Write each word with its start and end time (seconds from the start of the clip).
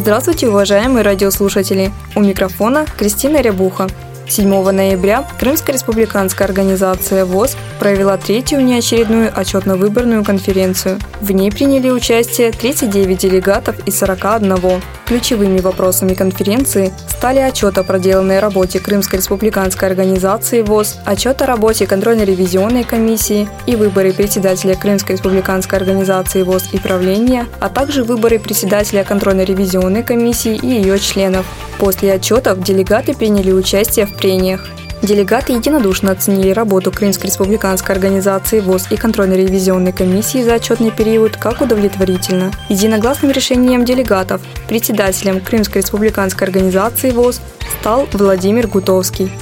Здравствуйте, 0.00 0.48
уважаемые 0.48 1.02
радиослушатели! 1.02 1.92
У 2.16 2.20
микрофона 2.20 2.86
Кристина 2.96 3.42
Рябуха. 3.42 3.86
7 4.30 4.70
ноября 4.70 5.26
Крымская 5.40 5.74
республиканская 5.74 6.46
организация 6.46 7.24
ВОЗ 7.24 7.56
провела 7.80 8.16
третью 8.16 8.64
неочередную 8.64 9.32
отчетно-выборную 9.34 10.24
конференцию. 10.24 10.98
В 11.20 11.32
ней 11.32 11.50
приняли 11.50 11.90
участие 11.90 12.52
39 12.52 13.18
делегатов 13.18 13.86
из 13.88 13.98
41. 13.98 14.80
Ключевыми 15.06 15.58
вопросами 15.58 16.14
конференции 16.14 16.92
стали 17.08 17.40
отчет 17.40 17.76
о 17.78 17.82
проделанной 17.82 18.38
работе 18.38 18.78
Крымской 18.78 19.18
республиканской 19.18 19.88
организации 19.88 20.62
ВОЗ, 20.62 20.98
отчет 21.04 21.42
о 21.42 21.46
работе 21.46 21.88
контрольно-ревизионной 21.88 22.84
комиссии 22.84 23.48
и 23.66 23.74
выборы 23.74 24.12
председателя 24.12 24.76
Крымской 24.76 25.16
республиканской 25.16 25.80
организации 25.80 26.44
ВОЗ 26.44 26.68
и 26.72 26.78
правления, 26.78 27.46
а 27.58 27.68
также 27.68 28.04
выборы 28.04 28.38
председателя 28.38 29.02
контрольно-ревизионной 29.02 30.04
комиссии 30.04 30.54
и 30.54 30.68
ее 30.68 31.00
членов. 31.00 31.44
После 31.80 32.12
отчетов 32.12 32.62
делегаты 32.62 33.14
приняли 33.14 33.50
участие 33.52 34.04
в 34.04 34.14
прениях. 34.20 34.66
Делегаты 35.02 35.54
единодушно 35.54 36.12
оценили 36.12 36.50
работу 36.50 36.92
Крымской 36.92 37.30
республиканской 37.30 37.94
организации 37.94 38.60
ВОЗ 38.60 38.88
и 38.90 38.96
контрольно-ревизионной 38.96 39.92
комиссии 39.92 40.42
за 40.42 40.54
отчетный 40.54 40.90
период 40.90 41.38
как 41.38 41.62
удовлетворительно. 41.62 42.52
Единогласным 42.68 43.32
решением 43.32 43.86
делегатов 43.86 44.42
председателем 44.68 45.40
Крымской 45.40 45.80
республиканской 45.80 46.46
организации 46.46 47.12
ВОЗ 47.12 47.40
стал 47.80 48.06
Владимир 48.12 48.66
Гутовский. 48.66 49.32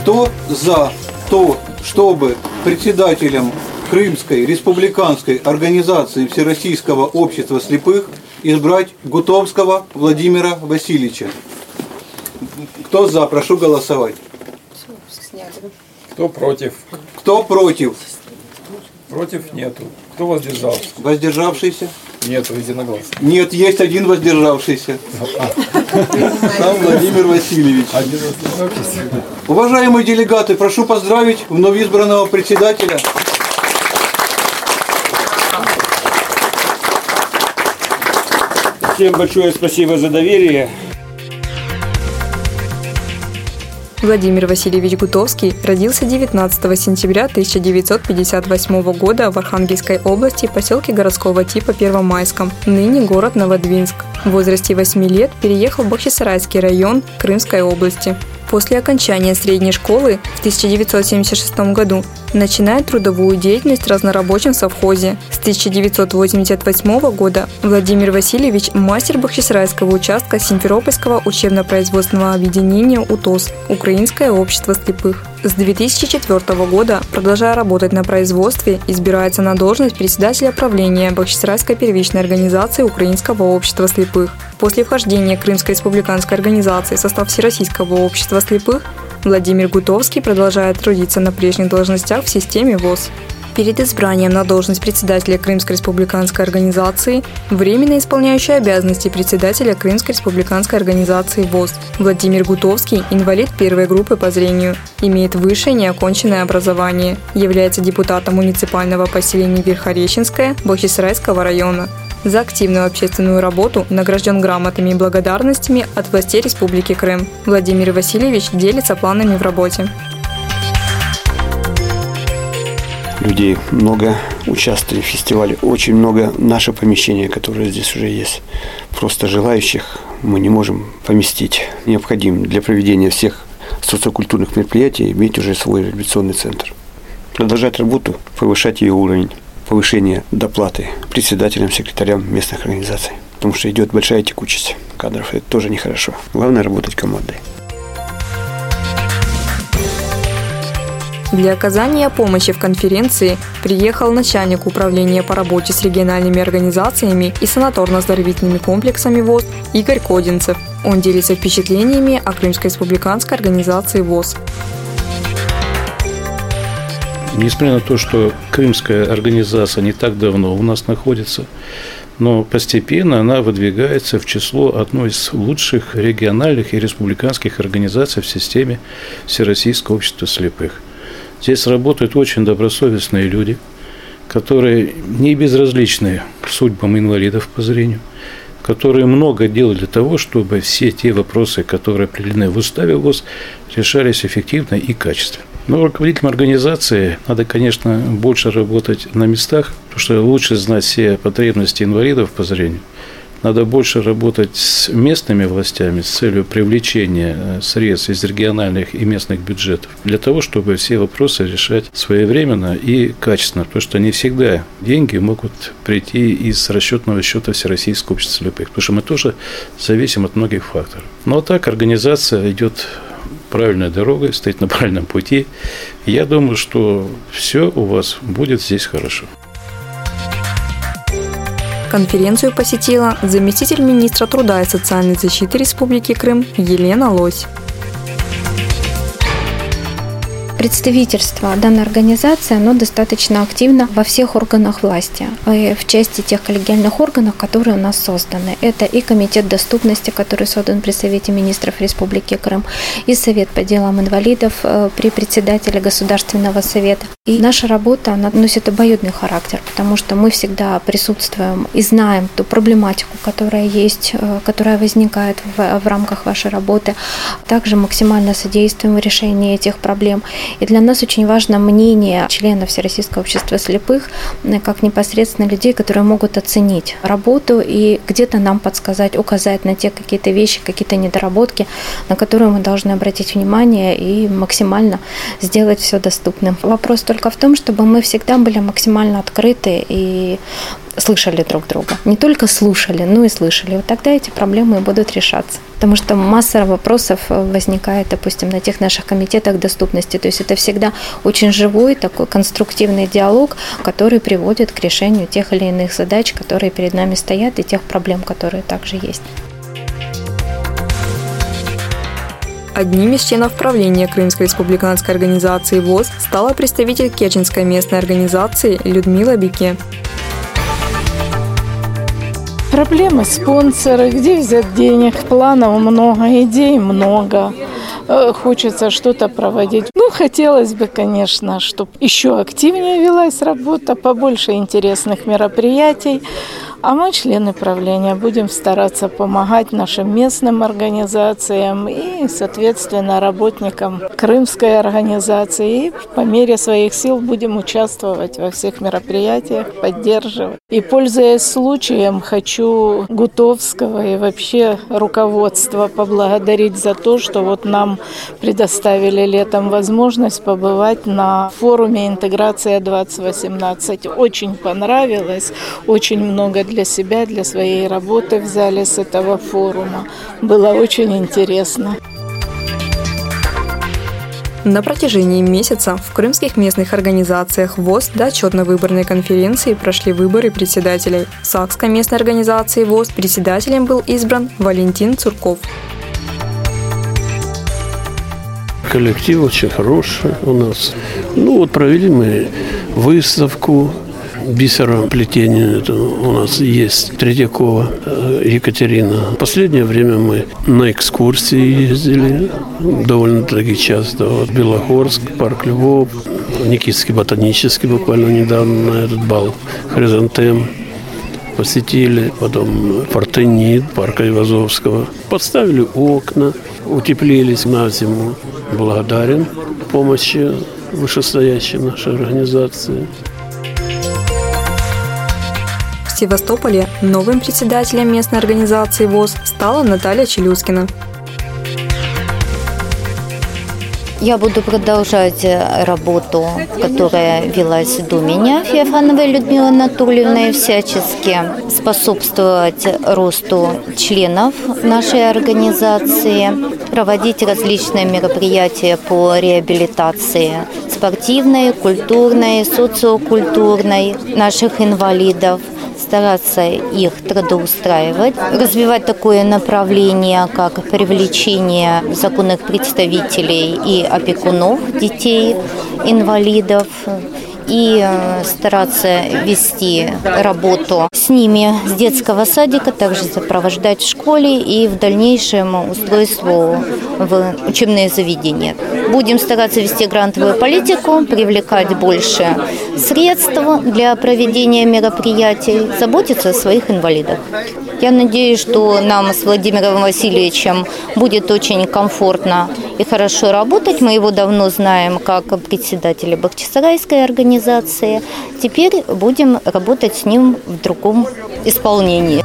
Кто 0.00 0.30
за 0.48 0.92
то, 1.28 1.58
чтобы 1.84 2.36
председателем 2.64 3.52
Крымской 3.90 4.46
республиканской 4.46 5.36
организации 5.36 6.26
Всероссийского 6.26 7.04
общества 7.04 7.60
слепых 7.60 8.06
избрать 8.42 8.88
Гутовского 9.04 9.86
Владимира 9.92 10.54
Васильевича? 10.56 11.26
Кто 12.86 13.08
за? 13.08 13.26
Прошу 13.26 13.56
голосовать. 13.56 14.16
Кто 16.12 16.28
против? 16.28 16.74
Кто 17.16 17.42
против? 17.42 17.94
Против 19.08 19.52
нету. 19.52 19.84
Кто 20.14 20.26
воздержался? 20.26 20.88
Воздержавшийся? 20.96 21.88
Нету, 22.26 22.54
единогласно. 22.54 23.04
Нет, 23.20 23.52
есть 23.52 23.80
один 23.80 24.06
воздержавшийся. 24.06 24.98
Сам 26.58 26.76
Владимир 26.82 27.26
Васильевич. 27.26 27.86
Один 27.92 28.18
воздержавшийся. 28.18 29.10
Уважаемые 29.46 30.04
делегаты, 30.04 30.54
прошу 30.54 30.86
поздравить 30.86 31.44
вновь 31.48 31.80
избранного 31.80 32.26
председателя. 32.26 32.98
Всем 38.94 39.12
большое 39.12 39.52
спасибо 39.52 39.98
за 39.98 40.08
доверие. 40.08 40.70
Владимир 44.02 44.46
Васильевич 44.46 44.98
Гутовский 44.98 45.54
родился 45.64 46.04
19 46.04 46.78
сентября 46.78 47.24
1958 47.24 48.82
года 48.92 49.30
в 49.30 49.38
Архангельской 49.38 50.00
области, 50.00 50.50
поселке 50.52 50.92
городского 50.92 51.44
типа 51.44 51.72
Первомайском, 51.72 52.52
ныне 52.66 53.00
город 53.00 53.36
Новодвинск. 53.36 53.96
В 54.24 54.30
возрасте 54.30 54.74
8 54.74 55.04
лет 55.08 55.30
переехал 55.40 55.84
в 55.84 55.88
Бахчисарайский 55.88 56.60
район 56.60 57.02
Крымской 57.18 57.62
области. 57.62 58.16
После 58.50 58.78
окончания 58.78 59.34
средней 59.34 59.72
школы 59.72 60.18
в 60.36 60.40
1976 60.40 61.58
году 61.72 62.04
начинает 62.32 62.86
трудовую 62.86 63.36
деятельность 63.36 63.86
разнорабочим 63.86 64.54
совхозе. 64.54 65.16
С 65.30 65.38
1988 65.38 67.00
года 67.12 67.48
Владимир 67.62 68.10
Васильевич– 68.10 68.70
мастер 68.74 69.18
Бахчисарайского 69.18 69.94
участка 69.94 70.38
Симферопольского 70.38 71.22
учебно-производственного 71.24 72.34
объединения 72.34 73.00
УТОС– 73.00 73.50
Украинское 73.68 74.30
общество 74.30 74.74
слепых. 74.74 75.24
С 75.42 75.52
2004 75.52 76.40
года, 76.66 77.00
продолжая 77.12 77.54
работать 77.54 77.92
на 77.92 78.02
производстве, 78.02 78.80
избирается 78.88 79.42
на 79.42 79.54
должность 79.54 79.96
председателя 79.96 80.50
правления 80.50 81.12
Бахчисарайской 81.12 81.76
первичной 81.76 82.20
организации 82.20 82.82
Украинского 82.82 83.44
общества 83.44 83.86
слепых. 83.86 84.34
После 84.58 84.84
вхождения 84.84 85.36
Крымской 85.36 85.74
республиканской 85.74 86.36
организации 86.36 86.96
в 86.96 87.00
состав 87.00 87.28
Всероссийского 87.28 87.94
общества 87.94 88.35
слепых 88.40 88.82
Владимир 89.24 89.68
Гутовский 89.68 90.22
продолжает 90.22 90.78
трудиться 90.78 91.20
на 91.20 91.32
прежних 91.32 91.68
должностях 91.68 92.24
в 92.24 92.28
системе 92.28 92.76
ВОЗ. 92.76 93.10
Перед 93.56 93.80
избранием 93.80 94.32
на 94.32 94.44
должность 94.44 94.82
председателя 94.82 95.38
Крымской 95.38 95.76
республиканской 95.76 96.44
организации 96.44 97.24
временно 97.48 97.96
исполняющий 97.96 98.52
обязанности 98.52 99.08
председателя 99.08 99.74
Крымской 99.74 100.14
республиканской 100.14 100.78
организации 100.78 101.42
ВОЗ 101.44 101.72
Владимир 101.98 102.44
Гутовский– 102.44 103.02
инвалид 103.10 103.48
первой 103.58 103.86
группы 103.86 104.16
по 104.16 104.30
зрению, 104.30 104.76
имеет 105.00 105.34
высшее 105.34 105.74
неоконченное 105.74 106.42
образование, 106.42 107.16
является 107.34 107.80
депутатом 107.80 108.34
муниципального 108.34 109.06
поселения 109.06 109.62
Верхореченское 109.62 110.54
Бахчисарайского 110.62 111.42
района, 111.42 111.88
за 112.28 112.40
активную 112.40 112.86
общественную 112.86 113.40
работу 113.40 113.86
награжден 113.88 114.40
грамотами 114.40 114.90
и 114.90 114.94
благодарностями 114.94 115.86
от 115.94 116.10
властей 116.10 116.40
Республики 116.40 116.94
Крым. 116.94 117.28
Владимир 117.46 117.92
Васильевич 117.92 118.50
делится 118.52 118.96
планами 118.96 119.36
в 119.36 119.42
работе. 119.42 119.88
Людей 123.20 123.56
много 123.70 124.16
участвует 124.46 125.04
в 125.04 125.06
фестивале, 125.06 125.56
очень 125.62 125.94
много 125.94 126.32
наше 126.38 126.72
помещение, 126.72 127.28
которое 127.28 127.70
здесь 127.70 127.96
уже 127.96 128.06
есть. 128.06 128.42
Просто 128.98 129.26
желающих 129.26 129.98
мы 130.22 130.38
не 130.38 130.48
можем 130.48 130.86
поместить. 131.04 131.62
Необходим 131.86 132.44
для 132.44 132.62
проведения 132.62 133.10
всех 133.10 133.44
социокультурных 133.82 134.56
мероприятий 134.56 135.10
иметь 135.12 135.38
уже 135.38 135.54
свой 135.54 135.82
реабилитационный 135.82 136.34
центр. 136.34 136.72
Продолжать 137.34 137.78
работу, 137.78 138.16
повышать 138.38 138.80
ее 138.80 138.92
уровень 138.92 139.30
повышение 139.68 140.24
доплаты 140.30 140.88
председателям, 141.10 141.70
секретарям 141.70 142.32
местных 142.32 142.60
организаций. 142.60 143.12
Потому 143.34 143.54
что 143.54 143.70
идет 143.70 143.90
большая 143.90 144.22
текучесть 144.22 144.76
кадров. 144.96 145.34
Это 145.34 145.44
тоже 145.48 145.68
нехорошо. 145.70 146.14
Главное 146.32 146.62
работать 146.62 146.94
командой. 146.94 147.36
Для 151.32 151.52
оказания 151.52 152.08
помощи 152.08 152.52
в 152.52 152.58
конференции 152.58 153.36
приехал 153.62 154.12
начальник 154.12 154.64
управления 154.66 155.22
по 155.22 155.34
работе 155.34 155.72
с 155.72 155.82
региональными 155.82 156.40
организациями 156.40 157.34
и 157.40 157.44
санаторно-оздоровительными 157.44 158.58
комплексами 158.58 159.20
ВОЗ 159.20 159.44
Игорь 159.74 160.00
Кодинцев. 160.00 160.56
Он 160.84 161.00
делится 161.00 161.34
впечатлениями 161.34 162.22
о 162.24 162.32
Крымской 162.32 162.70
республиканской 162.70 163.36
организации 163.36 164.00
ВОЗ. 164.00 164.36
Несмотря 167.38 167.74
на 167.74 167.80
то, 167.80 167.98
что 167.98 168.32
крымская 168.50 169.12
организация 169.12 169.82
не 169.82 169.92
так 169.92 170.18
давно 170.18 170.54
у 170.54 170.62
нас 170.62 170.86
находится, 170.86 171.44
но 172.18 172.44
постепенно 172.44 173.20
она 173.20 173.42
выдвигается 173.42 174.18
в 174.18 174.24
число 174.24 174.78
одной 174.78 175.10
из 175.10 175.30
лучших 175.34 175.94
региональных 175.94 176.72
и 176.72 176.80
республиканских 176.80 177.60
организаций 177.60 178.22
в 178.22 178.26
системе 178.26 178.80
Всероссийского 179.26 179.96
общества 179.96 180.26
слепых. 180.26 180.80
Здесь 181.42 181.66
работают 181.66 182.16
очень 182.16 182.46
добросовестные 182.46 183.24
люди, 183.24 183.58
которые 184.28 184.94
не 185.06 185.34
безразличны 185.34 186.22
судьбам 186.48 186.98
инвалидов 186.98 187.48
по 187.54 187.60
зрению, 187.60 188.00
которые 188.62 189.04
много 189.04 189.46
делают 189.46 189.80
для 189.80 189.88
того, 189.88 190.16
чтобы 190.16 190.60
все 190.60 190.90
те 190.90 191.12
вопросы, 191.12 191.64
которые 191.64 192.06
определены 192.06 192.48
в 192.48 192.56
уставе 192.56 192.96
ВОЗ, 192.96 193.24
решались 193.76 194.24
эффективно 194.24 194.76
и 194.76 194.94
качественно. 194.94 195.44
Но 195.66 195.84
руководителям 195.84 196.30
организации 196.30 197.18
надо, 197.26 197.44
конечно, 197.44 197.98
больше 197.98 198.50
работать 198.50 199.14
на 199.14 199.24
местах, 199.24 199.72
потому 199.88 200.00
что 200.00 200.20
лучше 200.20 200.56
знать 200.56 200.84
все 200.84 201.18
потребности 201.18 201.82
инвалидов 201.82 202.30
по 202.30 202.44
зрению, 202.44 202.80
Надо 203.42 203.64
больше 203.64 204.02
работать 204.02 204.56
с 204.56 204.88
местными 204.88 205.44
властями 205.44 206.00
с 206.00 206.08
целью 206.08 206.44
привлечения 206.44 207.36
э, 207.36 207.60
средств 207.60 208.10
из 208.10 208.24
региональных 208.24 208.94
и 208.94 209.04
местных 209.04 209.40
бюджетов 209.40 209.90
для 210.04 210.18
того, 210.18 210.40
чтобы 210.40 210.76
все 210.76 210.98
вопросы 210.98 211.44
решать 211.44 211.84
своевременно 211.92 212.74
и 212.74 213.12
качественно, 213.20 213.64
потому 213.64 213.82
что 213.82 213.98
не 213.98 214.10
всегда 214.10 214.64
деньги 214.80 215.18
могут 215.18 215.52
прийти 215.84 216.30
из 216.30 216.70
расчетного 216.70 217.22
счета 217.22 217.52
Всероссийского 217.52 218.14
общества 218.14 218.44
слепых, 218.44 218.68
потому 218.70 218.82
что 218.82 218.92
мы 218.94 219.02
тоже 219.02 219.34
зависим 219.78 220.24
от 220.24 220.34
многих 220.34 220.64
факторов. 220.64 221.04
Но 221.24 221.40
так 221.40 221.68
организация 221.68 222.50
идет 222.50 222.86
правильной 223.46 223.90
дорогой, 223.90 224.32
стоит 224.32 224.60
на 224.60 224.68
правильном 224.68 225.06
пути. 225.06 225.46
Я 226.04 226.26
думаю, 226.26 226.56
что 226.56 227.08
все 227.30 227.72
у 227.74 227.84
вас 227.84 228.18
будет 228.22 228.62
здесь 228.62 228.86
хорошо. 228.86 229.26
Конференцию 231.90 232.52
посетила 232.52 233.16
заместитель 233.22 233.80
министра 233.80 234.26
труда 234.26 234.60
и 234.60 234.66
социальной 234.66 235.14
защиты 235.14 235.58
Республики 235.58 236.12
Крым 236.12 236.44
Елена 236.56 237.12
Лось. 237.12 237.46
Представительство 240.66 241.54
данной 241.54 241.82
организации, 241.82 242.56
оно 242.56 242.74
достаточно 242.74 243.40
активно 243.42 243.88
во 243.94 244.02
всех 244.02 244.34
органах 244.34 244.82
власти, 244.82 245.28
в 245.44 245.84
части 245.86 246.22
тех 246.22 246.42
коллегиальных 246.42 246.98
органов, 246.98 247.36
которые 247.36 247.76
у 247.76 247.80
нас 247.80 247.96
созданы. 247.96 248.58
Это 248.60 248.84
и 248.84 249.00
Комитет 249.00 249.46
доступности, 249.46 250.10
который 250.10 250.48
создан 250.48 250.80
при 250.80 250.90
Совете 250.90 251.30
министров 251.30 251.80
Республики 251.80 252.36
Крым, 252.36 252.64
и 253.06 253.14
Совет 253.14 253.48
по 253.50 253.62
делам 253.62 254.00
инвалидов 254.00 254.54
э, 254.64 254.90
при 254.96 255.10
председателе 255.10 255.78
Государственного 255.78 256.62
совета. 256.62 257.06
И 257.26 257.38
наша 257.38 257.68
работа, 257.68 258.14
она 258.14 258.30
носит 258.32 258.68
обоюдный 258.68 259.12
характер, 259.12 259.60
потому 259.70 259.96
что 259.96 260.16
мы 260.16 260.30
всегда 260.30 260.80
присутствуем 260.80 261.68
и 261.74 261.82
знаем 261.82 262.28
ту 262.34 262.42
проблематику, 262.42 263.16
которая 263.22 263.66
есть, 263.66 264.14
э, 264.14 264.40
которая 264.44 264.78
возникает 264.78 265.38
в, 265.56 265.80
в 265.80 265.86
рамках 265.86 266.26
вашей 266.26 266.50
работы. 266.50 266.96
Также 267.46 267.76
максимально 267.76 268.34
содействуем 268.34 268.96
в 268.96 268.98
решении 268.98 269.54
этих 269.54 269.78
проблем. 269.78 270.24
И 270.60 270.66
для 270.66 270.80
нас 270.80 271.02
очень 271.02 271.26
важно 271.26 271.58
мнение 271.58 272.26
членов 272.28 272.68
Всероссийского 272.68 273.22
общества 273.22 273.58
слепых, 273.58 274.10
э, 274.44 274.60
как 274.60 274.82
непосредственно 274.82 275.46
людей, 275.46 275.72
которые 275.72 276.04
могут 276.04 276.36
оценить 276.38 276.96
работу 277.02 277.62
и 277.64 278.00
где-то 278.06 278.38
нам 278.38 278.58
подсказать, 278.58 279.16
указать 279.16 279.64
на 279.64 279.74
те 279.74 279.90
какие-то 279.90 280.30
вещи, 280.30 280.60
какие-то 280.64 280.96
недоработки, 280.96 281.66
на 282.08 282.16
которые 282.16 282.50
мы 282.50 282.60
должны 282.60 282.92
обратить 282.92 283.34
внимание 283.34 283.96
и 283.96 284.28
максимально 284.28 284.98
сделать 285.40 285.80
все 285.80 285.98
доступным. 285.98 286.56
Вопрос 286.62 287.02
только 287.02 287.30
в 287.30 287.36
том, 287.36 287.56
чтобы 287.56 287.84
мы 287.84 288.00
всегда 288.00 288.38
были 288.38 288.58
максимально 288.58 289.18
открыты 289.18 289.84
и 289.88 290.38
слышали 290.98 291.42
друг 291.42 291.66
друга. 291.66 291.96
Не 292.04 292.16
только 292.16 292.46
слушали, 292.46 293.02
но 293.02 293.24
и 293.24 293.28
слышали. 293.28 293.76
Вот 293.76 293.86
тогда 293.86 294.10
эти 294.10 294.30
проблемы 294.30 294.80
будут 294.80 295.12
решаться. 295.12 295.58
Потому 295.74 295.96
что 295.96 296.14
масса 296.14 296.64
вопросов 296.64 297.20
э, 297.28 297.52
возникает, 297.52 298.08
допустим, 298.08 298.48
на 298.48 298.60
тех 298.60 298.80
наших 298.80 299.06
комитетах 299.06 299.58
доступности. 299.58 300.16
То 300.16 300.28
есть 300.28 300.40
это 300.40 300.54
всегда 300.54 300.92
очень 301.24 301.52
живой 301.52 301.94
такой 301.94 302.26
конструктивный 302.26 303.06
диалог, 303.06 303.56
который 303.82 304.20
приводит 304.20 304.72
к 304.72 304.80
решению 304.80 305.26
тех 305.26 305.52
или 305.52 305.64
иных 305.64 305.92
задач, 305.92 306.32
которые 306.32 306.70
перед 306.70 306.94
нами 306.94 307.14
стоят, 307.14 307.58
и 307.58 307.62
тех 307.62 307.82
проблем, 307.82 308.22
которые 308.22 308.62
также 308.62 308.96
есть. 308.96 309.22
Одним 312.76 313.14
из 313.14 313.24
членов 313.24 313.54
правления 313.54 314.06
Крымской 314.06 314.44
республиканской 314.44 315.14
организации 315.14 315.80
ВОЗ 315.80 316.08
стала 316.18 316.52
представитель 316.52 317.08
Керченской 317.08 317.64
местной 317.64 317.98
организации 317.98 318.78
Людмила 318.84 319.34
Бике. 319.38 319.76
Проблемы 322.76 323.24
спонсоры, 323.24 324.10
где 324.10 324.36
взять 324.36 324.74
денег, 324.74 325.24
планов 325.24 325.80
много, 325.80 326.26
идей 326.42 326.78
много. 326.78 327.54
Э, 328.06 328.34
хочется 328.34 328.90
что-то 328.90 329.28
проводить. 329.28 329.86
Ну, 329.94 330.10
хотелось 330.10 330.74
бы, 330.74 330.86
конечно, 330.86 331.58
чтобы 331.58 331.92
еще 332.00 332.38
активнее 332.38 333.00
велась 333.00 333.40
работа, 333.40 333.94
побольше 333.94 334.52
интересных 334.52 335.24
мероприятий. 335.24 336.22
А 336.82 336.94
мы, 336.94 337.10
члены 337.12 337.52
правления, 337.52 338.14
будем 338.14 338.48
стараться 338.48 339.08
помогать 339.08 339.72
нашим 339.72 340.14
местным 340.14 340.62
организациям 340.62 341.88
и, 341.88 342.28
соответственно, 342.28 343.18
работникам 343.18 344.02
крымской 344.16 344.78
организации. 344.78 345.86
И 345.86 345.92
по 346.14 346.20
мере 346.20 346.56
своих 346.56 346.94
сил 346.94 347.18
будем 347.18 347.56
участвовать 347.56 348.38
во 348.38 348.50
всех 348.50 348.80
мероприятиях, 348.80 349.80
поддерживать. 349.80 350.58
И, 350.70 350.80
пользуясь 350.80 351.42
случаем, 351.42 352.20
хочу 352.20 353.06
Гутовского 353.08 354.04
и 354.04 354.16
вообще 354.16 354.78
руководство 354.88 355.88
поблагодарить 355.88 356.76
за 356.76 356.94
то, 356.94 357.18
что 357.18 357.42
вот 357.42 357.64
нам 357.64 357.98
предоставили 358.40 359.24
летом 359.26 359.70
возможность 359.70 360.42
побывать 360.42 361.06
на 361.06 361.50
форуме 361.58 362.06
«Интеграция 362.08 362.80
2018». 362.80 364.14
Очень 364.14 364.54
понравилось, 364.54 365.52
очень 365.86 366.20
много 366.20 366.65
для 366.66 366.84
себя, 366.84 367.26
для 367.26 367.44
своей 367.44 367.86
работы 367.86 368.40
взяли 368.40 368.84
с 368.84 368.98
этого 368.98 369.38
форума. 369.38 370.06
Было 370.42 370.68
очень 370.68 371.16
интересно. 371.16 371.96
На 374.66 374.82
протяжении 374.82 375.42
месяца 375.42 375.96
в 375.96 376.12
крымских 376.12 376.56
местных 376.56 376.92
организациях 376.92 377.78
ВОЗ 377.78 378.10
до 378.14 378.26
отчетно-выборной 378.26 379.04
конференции 379.04 379.74
прошли 379.74 380.12
выборы 380.12 380.50
председателей. 380.50 381.26
В 381.40 381.46
Сакской 381.46 381.88
местной 381.88 382.18
организации 382.18 382.82
ВОЗ 382.82 383.10
председателем 383.10 383.84
был 383.84 384.02
избран 384.08 384.50
Валентин 384.58 385.16
Цурков. 385.16 385.60
Коллектив 388.90 389.42
очень 389.42 389.68
хороший 389.68 390.32
у 390.42 390.52
нас. 390.52 390.94
Ну 391.36 391.58
вот 391.58 391.70
провели 391.70 392.08
мы 392.08 392.48
выставку 392.96 393.92
бисероплетение 394.46 395.78
это 395.78 395.94
у 395.94 396.32
нас 396.32 396.60
есть 396.60 397.16
Третьякова 397.16 397.90
э, 398.04 398.42
Екатерина. 398.44 399.32
В 399.32 399.36
последнее 399.36 399.84
время 399.84 400.18
мы 400.18 400.46
на 400.66 400.90
экскурсии 400.90 401.88
ездили 401.88 402.50
довольно-таки 402.80 403.76
часто. 403.76 404.26
Вот 404.26 404.50
Белогорск, 404.50 405.20
парк 405.38 405.66
Львов, 405.66 406.08
Никитский 406.66 407.14
ботанический 407.14 407.88
буквально 407.88 408.28
недавно 408.28 408.92
на 408.92 409.04
этот 409.04 409.24
бал 409.26 409.54
Хризантем 409.88 410.66
посетили, 411.56 412.32
потом 412.38 413.06
Фортенит, 413.10 413.84
парка 413.94 414.28
Ивазовского. 414.28 415.06
Подставили 415.30 415.86
окна, 415.94 416.52
утеплились 416.84 417.64
на 417.64 417.88
зиму. 417.88 418.34
Благодарен 418.76 419.46
помощи 419.90 420.52
вышестоящей 420.92 421.78
нашей 421.78 422.14
организации. 422.14 423.06
Севастополе 426.16 426.88
новым 427.02 427.40
председателем 427.40 428.10
местной 428.10 428.38
организации 428.38 429.04
ВОЗ 429.04 429.34
стала 429.44 429.82
Наталья 429.82 430.24
Челюскина. 430.24 430.86
Я 434.22 434.38
буду 434.38 434.62
продолжать 434.62 435.44
э, 435.44 435.84
работу, 435.84 436.46
которая 436.80 437.44
велась 437.48 437.98
до 437.98 438.18
меня, 438.20 438.64
Феофановой 438.64 439.26
Людмилой 439.26 439.68
Анатольевной, 439.68 440.52
всячески 440.52 441.38
способствовать 441.70 442.88
росту 443.04 443.68
членов 443.98 444.54
нашей 444.82 445.28
организации, 445.28 446.50
проводить 446.90 447.42
различные 447.42 448.06
мероприятия 448.06 448.96
по 448.96 449.38
реабилитации 449.38 450.66
спортивной, 450.90 451.74
культурной, 451.74 452.64
социокультурной 452.64 454.16
наших 454.34 454.80
инвалидов– 454.80 455.60
стараться 456.06 456.66
их 456.66 457.12
трудоустраивать, 457.28 458.34
развивать 458.52 459.06
такое 459.06 459.44
направление, 459.44 460.46
как 460.46 460.74
привлечение 460.84 462.02
законных 462.14 462.60
представителей 462.60 463.78
и 463.84 464.04
опекунов 464.04 464.80
детей, 464.98 465.56
инвалидов, 466.04 466.86
и 467.68 468.00
э, 468.02 468.44
стараться 468.44 469.22
вести 469.44 470.08
работу 470.24 471.08
с 471.12 471.28
ними 471.28 471.74
с 471.86 471.92
детского 471.92 472.44
садика, 472.44 472.92
также 472.92 473.24
сопровождать 473.24 474.00
в 474.00 474.08
школе 474.08 474.60
и 474.60 474.86
в 474.86 474.98
дальнейшем 474.98 475.90
устройству 475.90 476.76
в 477.18 477.54
учебные 477.68 478.08
заведения. 478.08 478.76
Будем 479.10 479.38
стараться 479.38 479.80
вести 479.80 480.06
грантовую 480.06 480.54
политику, 480.58 481.24
привлекать 481.24 481.96
больше 481.96 482.56
средств 482.96 483.60
для 483.82 484.14
проведения 484.16 484.84
мероприятий, 484.84 485.90
заботиться 485.98 486.50
о 486.50 486.54
своих 486.54 486.90
инвалидах. 486.90 487.38
Я 488.00 488.10
надеюсь, 488.10 488.60
что 488.60 489.00
нам 489.00 489.32
с 489.32 489.44
Владимиром 489.44 490.02
Васильевичем 490.02 490.86
будет 491.16 491.50
очень 491.50 491.86
комфортно 491.86 492.68
и 492.98 493.04
хорошо 493.04 493.52
работать. 493.52 494.00
Мы 494.00 494.14
его 494.14 494.30
давно 494.30 494.70
знаем 494.70 495.18
как 495.18 495.44
председателя 495.60 496.36
Бахчисарайской 496.36 497.24
организации. 497.24 498.22
Теперь 498.62 499.04
будем 499.08 499.60
работать 499.64 500.14
с 500.14 500.24
ним 500.24 500.56
в 500.66 500.80
другом 500.80 501.26
исполнении. 501.64 502.42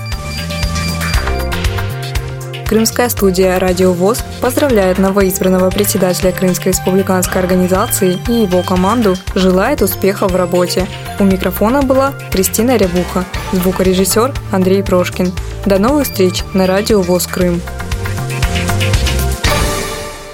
Крымская 2.72 3.10
студия 3.10 3.60
«Радио 3.60 3.92
ВОЗ» 3.92 4.24
поздравляет 4.40 4.98
новоизбранного 4.98 5.70
председателя 5.70 6.32
Крымской 6.32 6.72
республиканской 6.72 7.42
организации 7.42 8.18
и 8.30 8.32
его 8.44 8.64
команду, 8.64 9.16
желает 9.36 9.82
успеха 9.82 10.30
в 10.30 10.38
работе. 10.38 10.88
У 11.20 11.26
микрофона 11.26 11.82
была 11.82 12.14
Кристина 12.32 12.78
Рябуха, 12.78 13.26
звукорежиссер 13.52 14.34
Андрей 14.54 14.84
Прошкин. 14.84 15.34
До 15.66 15.80
новых 15.80 16.06
встреч 16.06 16.44
на 16.54 16.66
«Радио 16.66 17.02
ВОЗ 17.02 17.28
Крым». 17.28 17.62